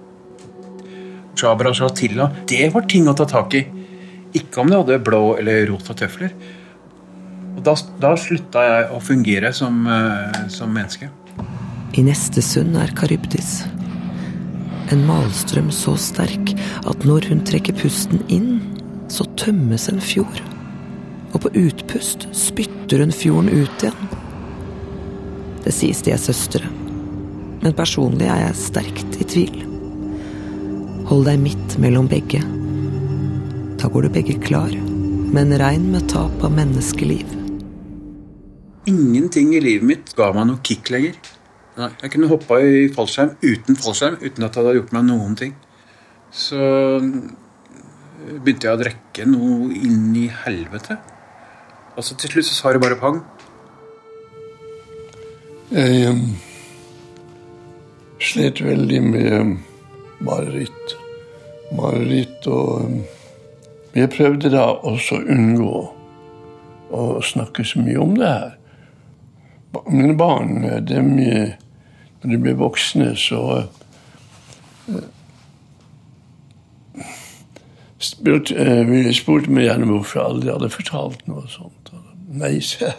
[1.35, 3.65] Jabra Shatila, det var ting å ta tak i.
[4.39, 6.35] Ikke om de hadde blå eller rosa tøfler.
[7.65, 11.09] Da, da slutta jeg å fungere som, uh, som menneske.
[11.97, 13.63] I neste sund er Karybdis.
[14.93, 16.53] En malstrøm så sterk
[16.85, 18.59] at når hun trekker pusten inn,
[19.09, 20.43] så tømmes en fjord.
[21.33, 24.11] Og på utpust spytter hun fjorden ut igjen.
[25.65, 26.67] Det sies de er søstre,
[27.63, 29.63] men personlig er jeg sterkt i tvil.
[31.09, 32.43] Hold deg midt mellom begge.
[33.81, 34.75] Da går du begge klar,
[35.35, 37.44] men regn med tap av menneskeliv.
[38.91, 41.17] Ingenting i livet mitt ga meg noe kick lenger.
[41.79, 45.55] Jeg kunne hoppa i fallskjerm uten fallskjerm uten at det hadde gjort meg noen ting.
[46.35, 46.59] Så
[48.45, 50.99] begynte jeg å drikke noe inn i helvete.
[51.95, 53.23] Altså Til slutt så sa det bare pang.
[55.75, 56.25] Jeg um,
[58.23, 59.55] slet veldig med um,
[60.27, 60.97] mareritt.
[61.75, 62.99] Mareritt og um,
[63.95, 65.79] Jeg prøvde da også å unngå
[66.95, 68.55] å snakke så mye om det her.
[69.89, 71.15] Mine barn, dem,
[72.23, 73.41] når de ble voksne, så
[74.89, 75.01] uh,
[77.99, 81.93] spurte, uh, spurte meg gjerne hvorfor jeg aldri hadde fortalt noe sånt.
[82.35, 82.93] Nei, se.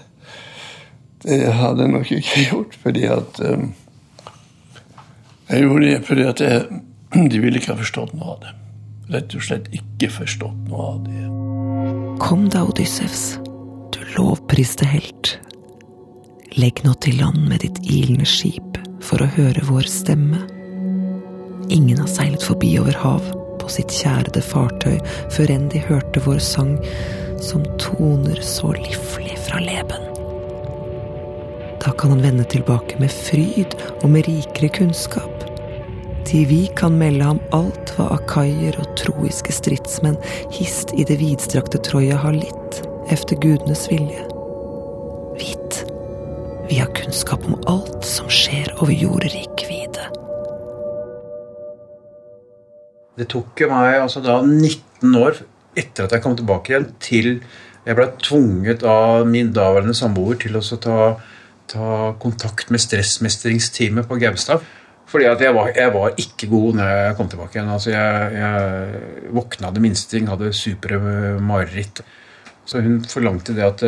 [1.25, 3.41] Det hadde jeg nok ikke gjort, fordi at
[5.45, 6.61] Jeg gjorde det fordi at jeg,
[7.31, 8.53] de ville ikke ha forstått noe av det.
[9.13, 11.25] Rett og slett ikke forstått noe av det.
[12.23, 13.35] Kom da, Odyssevs,
[13.93, 15.35] du lovpriste helt.
[16.55, 20.37] Legg nå til land med ditt ilende skip for å høre vår stemme.
[21.67, 23.25] Ingen har seilet forbi over hav
[23.59, 24.93] på sitt kjærede fartøy
[25.35, 26.77] før enn de hørte vår sang,
[27.43, 30.05] som toner så liflig fra leben.
[31.83, 35.43] Da kan han vende tilbake med fryd og med rikere kunnskap.
[36.23, 40.15] Til vi kan melde ham alt hva akaier og troiske stridsmenn
[40.55, 42.79] hist i det vidstrakte Troja har litt
[43.11, 44.23] efter gudenes vilje.
[46.69, 50.08] Vi har kunnskap om alt som skjer over jorderik vide.
[53.15, 55.43] Det tok jo meg altså da 19 år
[55.78, 57.30] etter at jeg kom tilbake igjen, til
[57.86, 60.99] jeg ble tvunget av min daværende samboer til å ta,
[61.69, 61.89] ta
[62.21, 64.65] kontakt med stressmestringsteamet på Gaustad.
[65.06, 67.73] Fordi at jeg var, jeg var, ikke god når jeg kom tilbake igjen.
[67.75, 70.97] Altså jeg, jeg våkna det minste ting, hadde supre
[71.45, 72.01] mareritt.
[72.65, 73.86] Så hun forlangte det at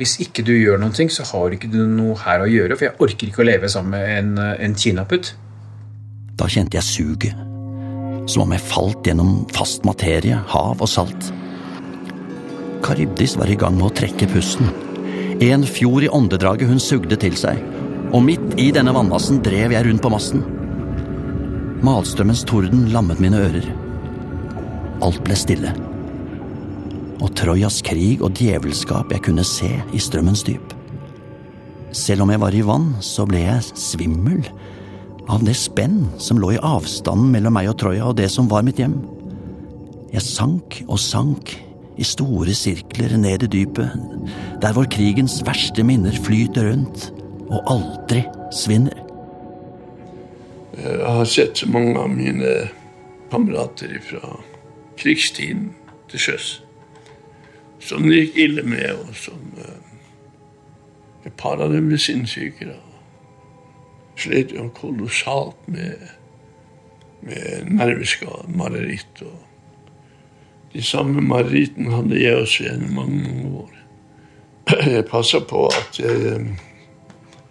[0.00, 2.76] hvis ikke du gjør noen ting, så har ikke du noe her å gjøre.
[2.78, 5.34] For jeg orker ikke å leve sammen med en, en kinaputt.
[6.40, 7.42] Da kjente jeg suget.
[8.30, 11.28] Som om jeg falt gjennom fast materie, hav og salt.
[12.80, 14.72] Karibdis var i gang med å trekke pusten.
[15.44, 17.60] En fjord i åndedraget hun sugde til seg
[18.10, 20.42] og midt i denne vannmassen drev jeg rundt på masten.
[21.86, 23.70] Malstrømmens torden lammet mine ører.
[25.04, 25.76] Alt ble stille.
[27.20, 30.72] Og Trojas krig og djevelskap jeg kunne se i strømmens dyp.
[31.96, 34.44] Selv om jeg var i vann, så ble jeg svimmel
[35.30, 38.64] av det spenn som lå i avstanden mellom meg og Troja og det som var
[38.66, 38.96] mitt hjem.
[40.10, 41.52] Jeg sank og sank
[42.00, 43.92] i store sirkler ned i dypet,
[44.62, 47.10] der hvor krigens verste minner flyter rundt
[47.50, 48.96] og aldri svinner.
[50.80, 52.70] Jeg har sett så mange av mine
[53.30, 54.38] kamerater fra
[54.98, 55.70] krigstiden
[56.10, 56.50] til sjøs
[57.80, 59.90] som det gikk ille med, og som uh,
[61.26, 62.74] et par av dem ble sinnssyke.
[64.20, 66.08] Slet jo kolossalt med,
[67.24, 69.22] med nerveskade, mareritt.
[69.24, 73.76] og De samme marerittene hadde jeg også gjennom mange, mange år.
[74.94, 76.44] Jeg passa på at jeg,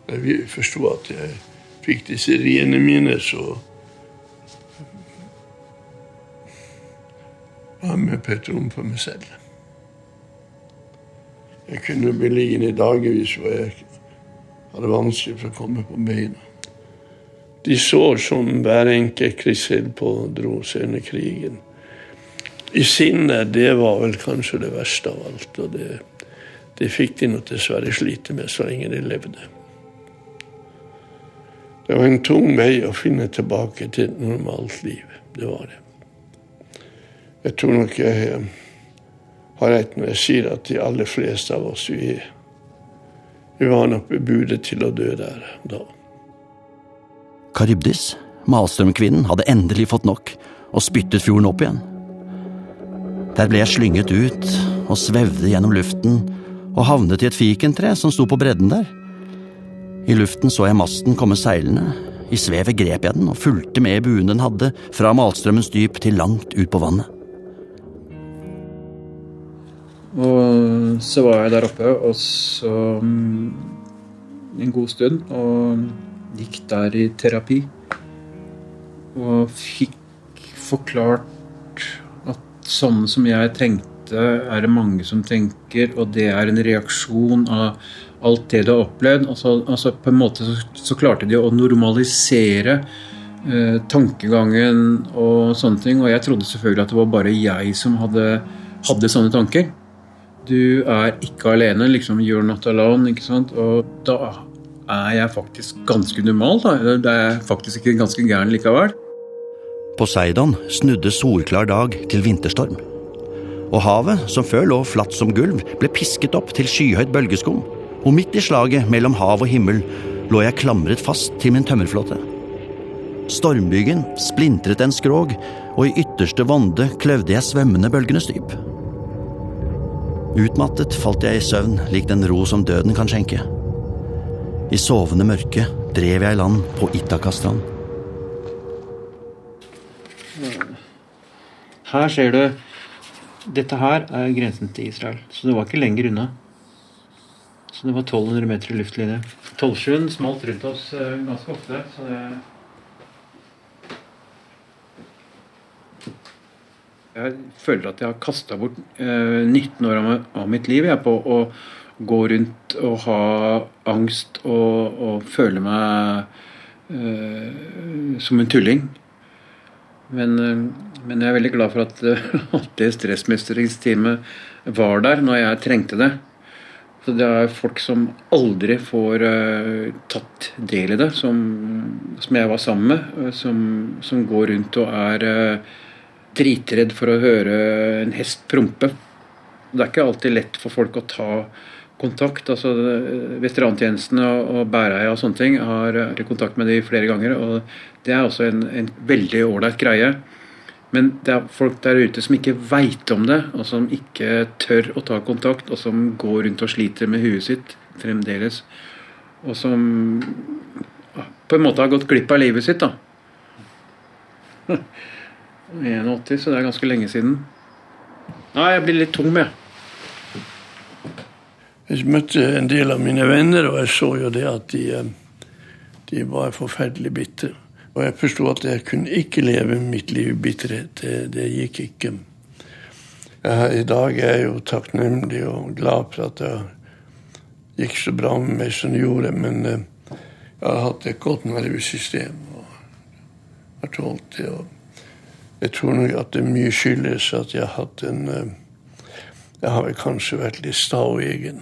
[0.07, 1.33] jeg forsto at jeg
[1.83, 3.57] fikk disse riene mine, så
[7.81, 9.27] var jeg med på et rom for meg selv.
[11.69, 13.73] Jeg kunne bli liggende i dagevis hvor jeg
[14.73, 16.45] hadde vanskelig for å komme på beina.
[17.65, 21.59] De så som hver enkelt krigsheld pådro seg under krigen.
[22.71, 25.59] I sinnet, det var vel kanskje det verste av alt.
[25.59, 25.99] Og det,
[26.79, 29.49] det fikk de nok dessverre slite med så lenge de levde.
[31.89, 35.05] Det var en tung vei å finne tilbake til et normalt liv.
[35.35, 35.79] Det var det.
[37.43, 38.41] Jeg tror nok jeg
[39.59, 42.15] har rett når jeg sier at de aller fleste av oss vi,
[43.59, 45.81] vi var nok bebudet til å dø der da.
[47.57, 48.13] Karybdis,
[48.49, 50.31] Malstrøm-kvinnen, hadde endelig fått nok
[50.69, 51.81] og spyttet fjorden opp igjen.
[53.37, 54.47] Der ble jeg slynget ut
[54.89, 56.21] og svevde gjennom luften
[56.75, 58.87] og havnet i et fikentre som sto på bredden der.
[60.09, 61.91] I luften så jeg masten komme seilende.
[62.31, 66.17] I svevet grep jeg den og fulgte med buen den hadde, fra Malstrømmens dyp til
[66.19, 67.18] langt ut på vannet.
[70.17, 72.71] Og så var jeg der oppe og så
[73.03, 73.49] mm,
[74.59, 75.83] en god stund og
[76.39, 77.59] gikk der i terapi.
[79.19, 81.85] Og fikk forklart
[82.29, 83.87] at sånn som jeg tenkte,
[84.49, 87.77] er det mange som tenker, og det er en reaksjon av
[88.25, 89.27] alt det du har opplevd.
[89.29, 94.81] Altså, altså på en måte så, så, klarte de å normalisere eh, tankegangen
[95.13, 96.01] og sånne ting.
[96.01, 98.25] Og jeg trodde selvfølgelig at det var bare jeg som hadde,
[98.89, 99.69] hadde sånne tanker.
[100.49, 101.87] Du er ikke alene.
[101.93, 103.09] liksom You're not alone.
[103.09, 103.53] ikke sant?
[103.53, 104.33] Og da
[104.89, 106.61] er jeg faktisk ganske normal.
[106.63, 106.97] da.
[106.97, 108.95] Det er faktisk ikke ganske gæren likevel.
[109.99, 112.77] Poseidon snudde solklar dag til vinterstorm.
[113.69, 117.61] Og havet, som før lå flatt som gulv, ble pisket opp til skyhøyt bølgeskum.
[118.07, 119.83] Og midt i slaget mellom hav og himmel
[120.31, 122.17] lå jeg klamret fast til min tømmerflåte.
[123.29, 125.35] Stormbyggen splintret en skrog,
[125.77, 128.55] og i ytterste vonde kløvde jeg svømmende bølgenes dyp.
[130.39, 133.41] Utmattet falt jeg i søvn lik den ro som døden kan skjenke.
[134.71, 135.65] I sovende mørke
[135.97, 137.59] drev jeg i land på Itakastrand.
[141.89, 142.41] Her ser du
[143.49, 146.27] Dette her er grensen til Israel, så det var ikke lenger unna.
[147.73, 149.19] Så det var 1200 meter i luftlinje.
[149.59, 152.19] Tollsjøen smalt rundt oss eh, ganske ofte, så det
[157.19, 161.15] Jeg føler at jeg har kasta bort eh, 19 år av, mitt liv jeg, på
[161.19, 161.39] å
[161.99, 163.23] gå rundt og ha
[163.91, 166.29] angst og, og føle meg
[166.95, 168.85] eh, som en tulling.
[170.15, 170.63] Men, eh,
[171.03, 171.99] men, jeg er veldig glad for at,
[172.61, 176.13] at det stressmestringsteamet var der når jeg trengte det.
[177.03, 181.37] Så det er folk som aldri får uh, tatt del i det, som,
[182.19, 183.61] som, jeg var sammen med, som,
[184.03, 185.77] som går rundt og er uh,
[186.39, 187.57] dritredd for å høre
[188.03, 188.91] en hest prompe.
[189.69, 191.29] Det er ikke alltid lett for folk å ta
[191.99, 192.49] kontakt.
[192.49, 192.73] altså
[193.43, 197.35] Veterantjenesten og, og Bæreia og sånne ting har, har kontakt med de flere ganger.
[197.35, 200.13] og Det er også en, en veldig ålreit greie.
[200.95, 204.89] Men det er folk der ute som ikke veit om det, og som ikke tør
[204.97, 208.63] å ta kontakt, og som går rundt og sliter med huet sitt fremdeles.
[209.45, 209.83] Og som
[211.49, 212.95] på en måte har gått glipp av livet sitt, da.
[215.73, 217.39] 81, så det er ganske lenge siden.
[218.55, 219.51] Nei, jeg blir litt tung med.
[221.89, 225.11] Jeg møtte en del av mine venner, og jeg så jo det at de, eh,
[226.11, 227.51] de var forferdelig bitre.
[227.95, 231.01] Og jeg forsto at jeg kunne ikke leve mitt liv i bitterhet.
[231.01, 232.13] Det, det gikk ikke.
[233.43, 236.53] Jeg, I dag er jeg jo takknemlig og glad for at det
[237.79, 239.33] gikk så bra med meg som det gjorde.
[239.33, 242.75] Men eh, jeg har hatt et godt nervesystem og
[243.81, 244.49] har tålt det.
[244.49, 244.78] og
[245.61, 248.55] jeg tror nok at det mye skyldes at jeg har hatt en eh,
[249.61, 251.57] Jeg har vel kanskje vært litt sta og egen.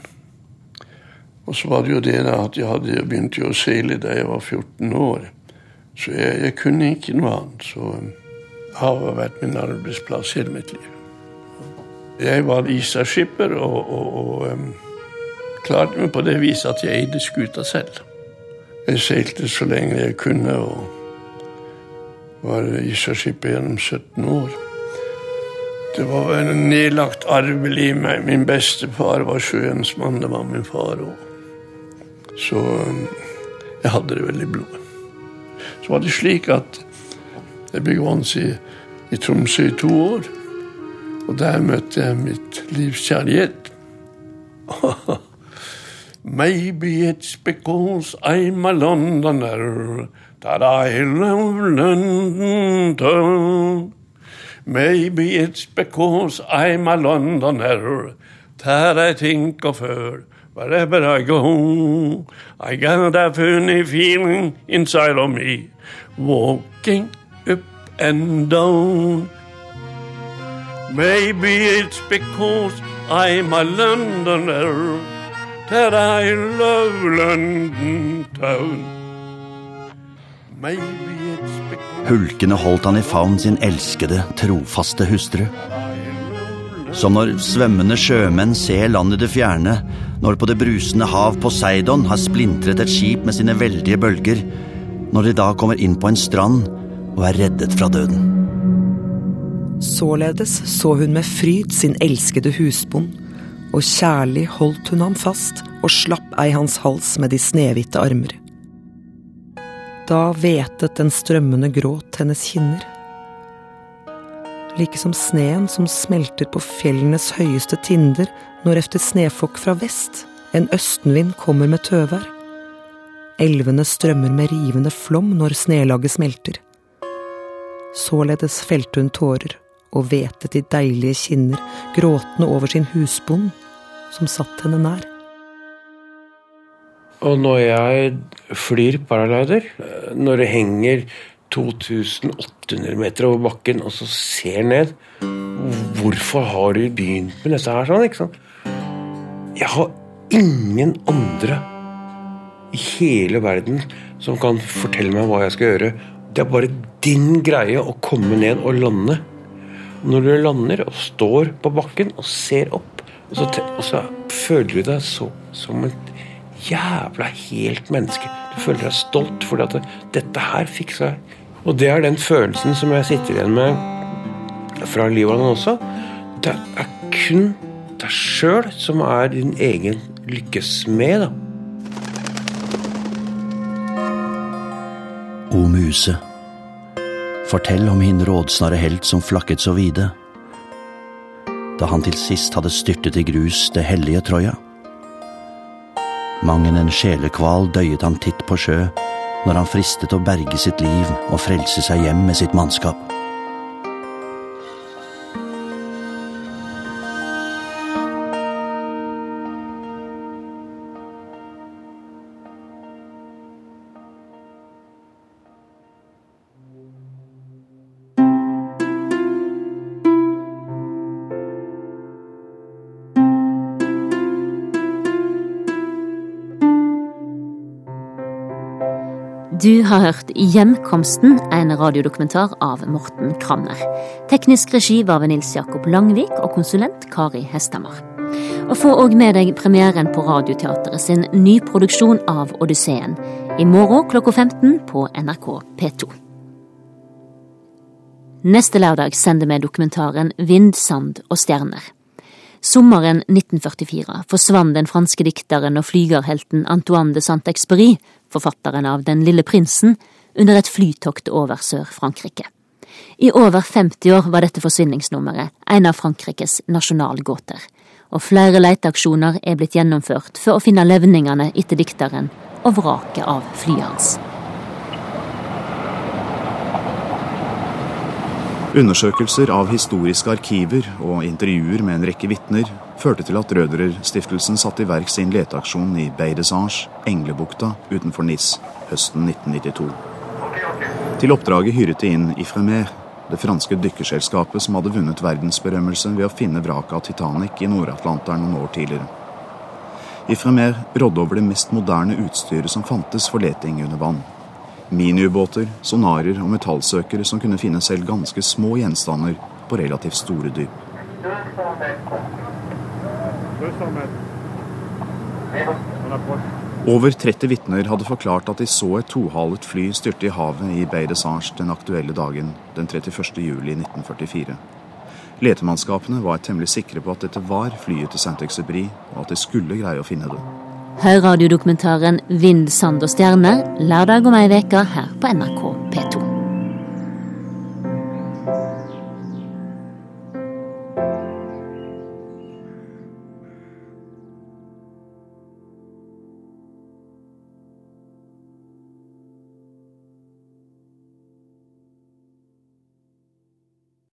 [1.50, 4.44] Og så var det jo det at jeg hadde begynt å seile da jeg var
[4.44, 5.24] 14 år.
[5.98, 7.66] Så jeg, jeg kunne ikke noe annet.
[7.66, 8.12] Så eh,
[8.78, 10.92] havet har vært min arbeidsplass hele mitt liv.
[12.22, 14.70] Jeg var Isa-skipper og, og, og um,
[15.66, 18.04] klarte meg på det viset at jeg eide skuta selv.
[18.88, 20.97] Jeg seilte så lenge jeg kunne og
[22.42, 24.50] var i gjennom 17 år.
[25.98, 28.26] Det var en nedlagt arvel i meg.
[28.26, 30.20] Min bestefar var sjøens mann.
[30.22, 31.16] Det var min far òg.
[32.38, 33.08] Så um,
[33.82, 34.84] jeg hadde det veldig i blodet.
[35.82, 36.78] Så var det slik at
[37.74, 38.52] jeg begynte i,
[39.10, 40.30] i Tromsø i to år.
[41.28, 43.72] Og der møtte jeg mitt livs kjærlighet.
[46.24, 50.08] Maybe it's because I'm a Londoner
[50.42, 52.98] that I love London.
[54.66, 58.16] Maybe it's because I'm a Londoner
[58.58, 62.26] that I think of her wherever I go.
[62.60, 65.72] I got a funny feeling inside of me,
[66.18, 67.10] walking
[67.48, 67.62] up
[67.98, 69.30] and down.
[70.94, 75.00] Maybe it's because I'm a Londoner
[75.70, 78.97] that I love London town.
[82.08, 85.44] Hulkende holdt han i favn sin elskede, trofaste hustru.
[86.98, 89.76] Som når svømmende sjømenn ser landet det fjerne,
[90.24, 94.42] når på det brusende hav Poseidon har splintret et skip med sine veldige bølger,
[95.14, 96.66] når de da kommer inn på en strand
[97.14, 98.26] og er reddet fra døden.
[99.84, 103.14] Således så hun med fryd sin elskede husbond,
[103.78, 108.34] og kjærlig holdt hun ham fast og slapp ei hans hals med de snehvite armer.
[110.08, 112.84] Da hvetet den strømmende gråt hennes kinner.
[114.80, 118.30] Like som sneen som smelter på fjellenes høyeste tinder
[118.64, 120.24] når efter snefokk fra vest
[120.56, 122.24] en østenvind kommer med tøvær.
[123.44, 126.62] Elvene strømmer med rivende flom når snelaget smelter.
[128.08, 129.58] Således felte hun tårer
[129.92, 131.60] og hvetet de deilige kinner,
[131.96, 133.52] gråtende over sin husbond,
[134.16, 135.17] som satt henne nær.
[137.28, 138.12] Og når jeg
[138.56, 139.66] flyr paraglider,
[140.16, 141.04] når det henger
[141.52, 144.94] 2800 meter over bakken, og så ser ned
[145.98, 148.06] Hvorfor har du begynt med dette her sånn?
[148.06, 148.36] ikke sant?
[149.58, 149.90] Jeg har
[150.38, 151.58] ingen andre
[152.76, 153.82] i hele verden
[154.24, 155.90] som kan fortelle meg hva jeg skal gjøre.
[156.36, 156.70] Det er bare
[157.04, 159.18] din greie å komme ned og lande.
[160.08, 164.70] Når du lander og står på bakken og ser opp, og så, og så føler
[164.78, 166.14] du deg så, som et
[166.66, 168.30] jævla helt menneske.
[168.56, 171.38] Du føler deg stolt fordi at dette her fiksa jeg.
[171.68, 175.78] Og det er den følelsen som jeg sitter igjen med fra Libanon også.
[176.44, 177.50] Det er kun
[178.00, 180.00] deg sjøl som er din egen
[180.30, 181.28] lykkesmed.
[185.56, 186.14] O muse,
[187.50, 190.12] fortell om hin rådsnare helt som flakket så vide,
[191.78, 194.56] da han til sist hadde styrtet i grus det hellige Troja.
[196.46, 198.84] Mangen en sjelekval døyet han titt på sjø
[199.48, 203.17] når han fristet å berge sitt liv og frelse seg hjem med sitt mannskap.
[229.62, 233.80] Du har hørt Hjemkomsten, en radiodokumentar av Morten Kramner.
[234.30, 238.04] Teknisk regi var ved Nils Jakob Langvik og konsulent Kari Hestamar.
[238.68, 243.16] Og få òg med deg premieren på Radioteatret sin nyproduksjon av Odysseen.
[243.58, 245.50] I morgen klokka 15 på NRK
[245.80, 246.12] P2.
[248.46, 251.82] Neste lørdag sender vi dokumentaren Vind, sand og stjerner.
[252.62, 257.96] Sommeren 1944 forsvant den franske dikteren og flygerhelten Antoine de Saint-Exupéry,
[258.34, 259.98] forfatteren av Den lille prinsen,
[260.38, 262.46] under et flytokt over Sør-Frankrike.
[263.18, 267.60] I over 50 år var dette forsvinningsnummeret en av Frankrikes nasjonalgåter,
[268.14, 272.30] og flere leteaksjoner er blitt gjennomført for å finne levningene etter dikteren
[272.64, 274.16] og vraket av flyet hans.
[278.78, 284.84] Undersøkelser av historiske arkiver og intervjuer med en rekke vitner førte til at Røderer-stiftelsen satte
[284.84, 288.56] i verk sin leteaksjon i Beidesange, Englebukta utenfor Nis,
[288.90, 289.92] høsten 1992.
[291.22, 292.90] Til oppdraget hyret de inn Ifremer,
[293.28, 298.46] det franske dykkerselskapet som hadde vunnet verdensberømmelse ved å finne vraket av Titanic i Nord-Atlanteren
[298.46, 299.08] noen år tidligere.
[300.32, 304.24] Ifremer rådde over det mest moderne utstyret som fantes for leting under vann.
[304.90, 309.36] Miniubåter, sonarer og metallsøkere som kunne finne selv ganske små gjenstander
[309.68, 310.84] på relativt store dyp.
[316.88, 320.86] Over 30 vitner hadde forklart at de så et tohalet fly styrte i havet i
[320.86, 323.42] Bay de Sarge den aktuelle dagen, den 31.
[323.42, 324.56] juli 1944.
[325.42, 329.82] Letemannskapene var temmelig sikre på at dette var flyet til Saint-Exupéry, og at de skulle
[329.82, 330.40] greie å finne det.
[331.02, 336.27] Hør radiodokumentaren 'Vind, sand og stjerner' lørdag om ei uke her på NRK.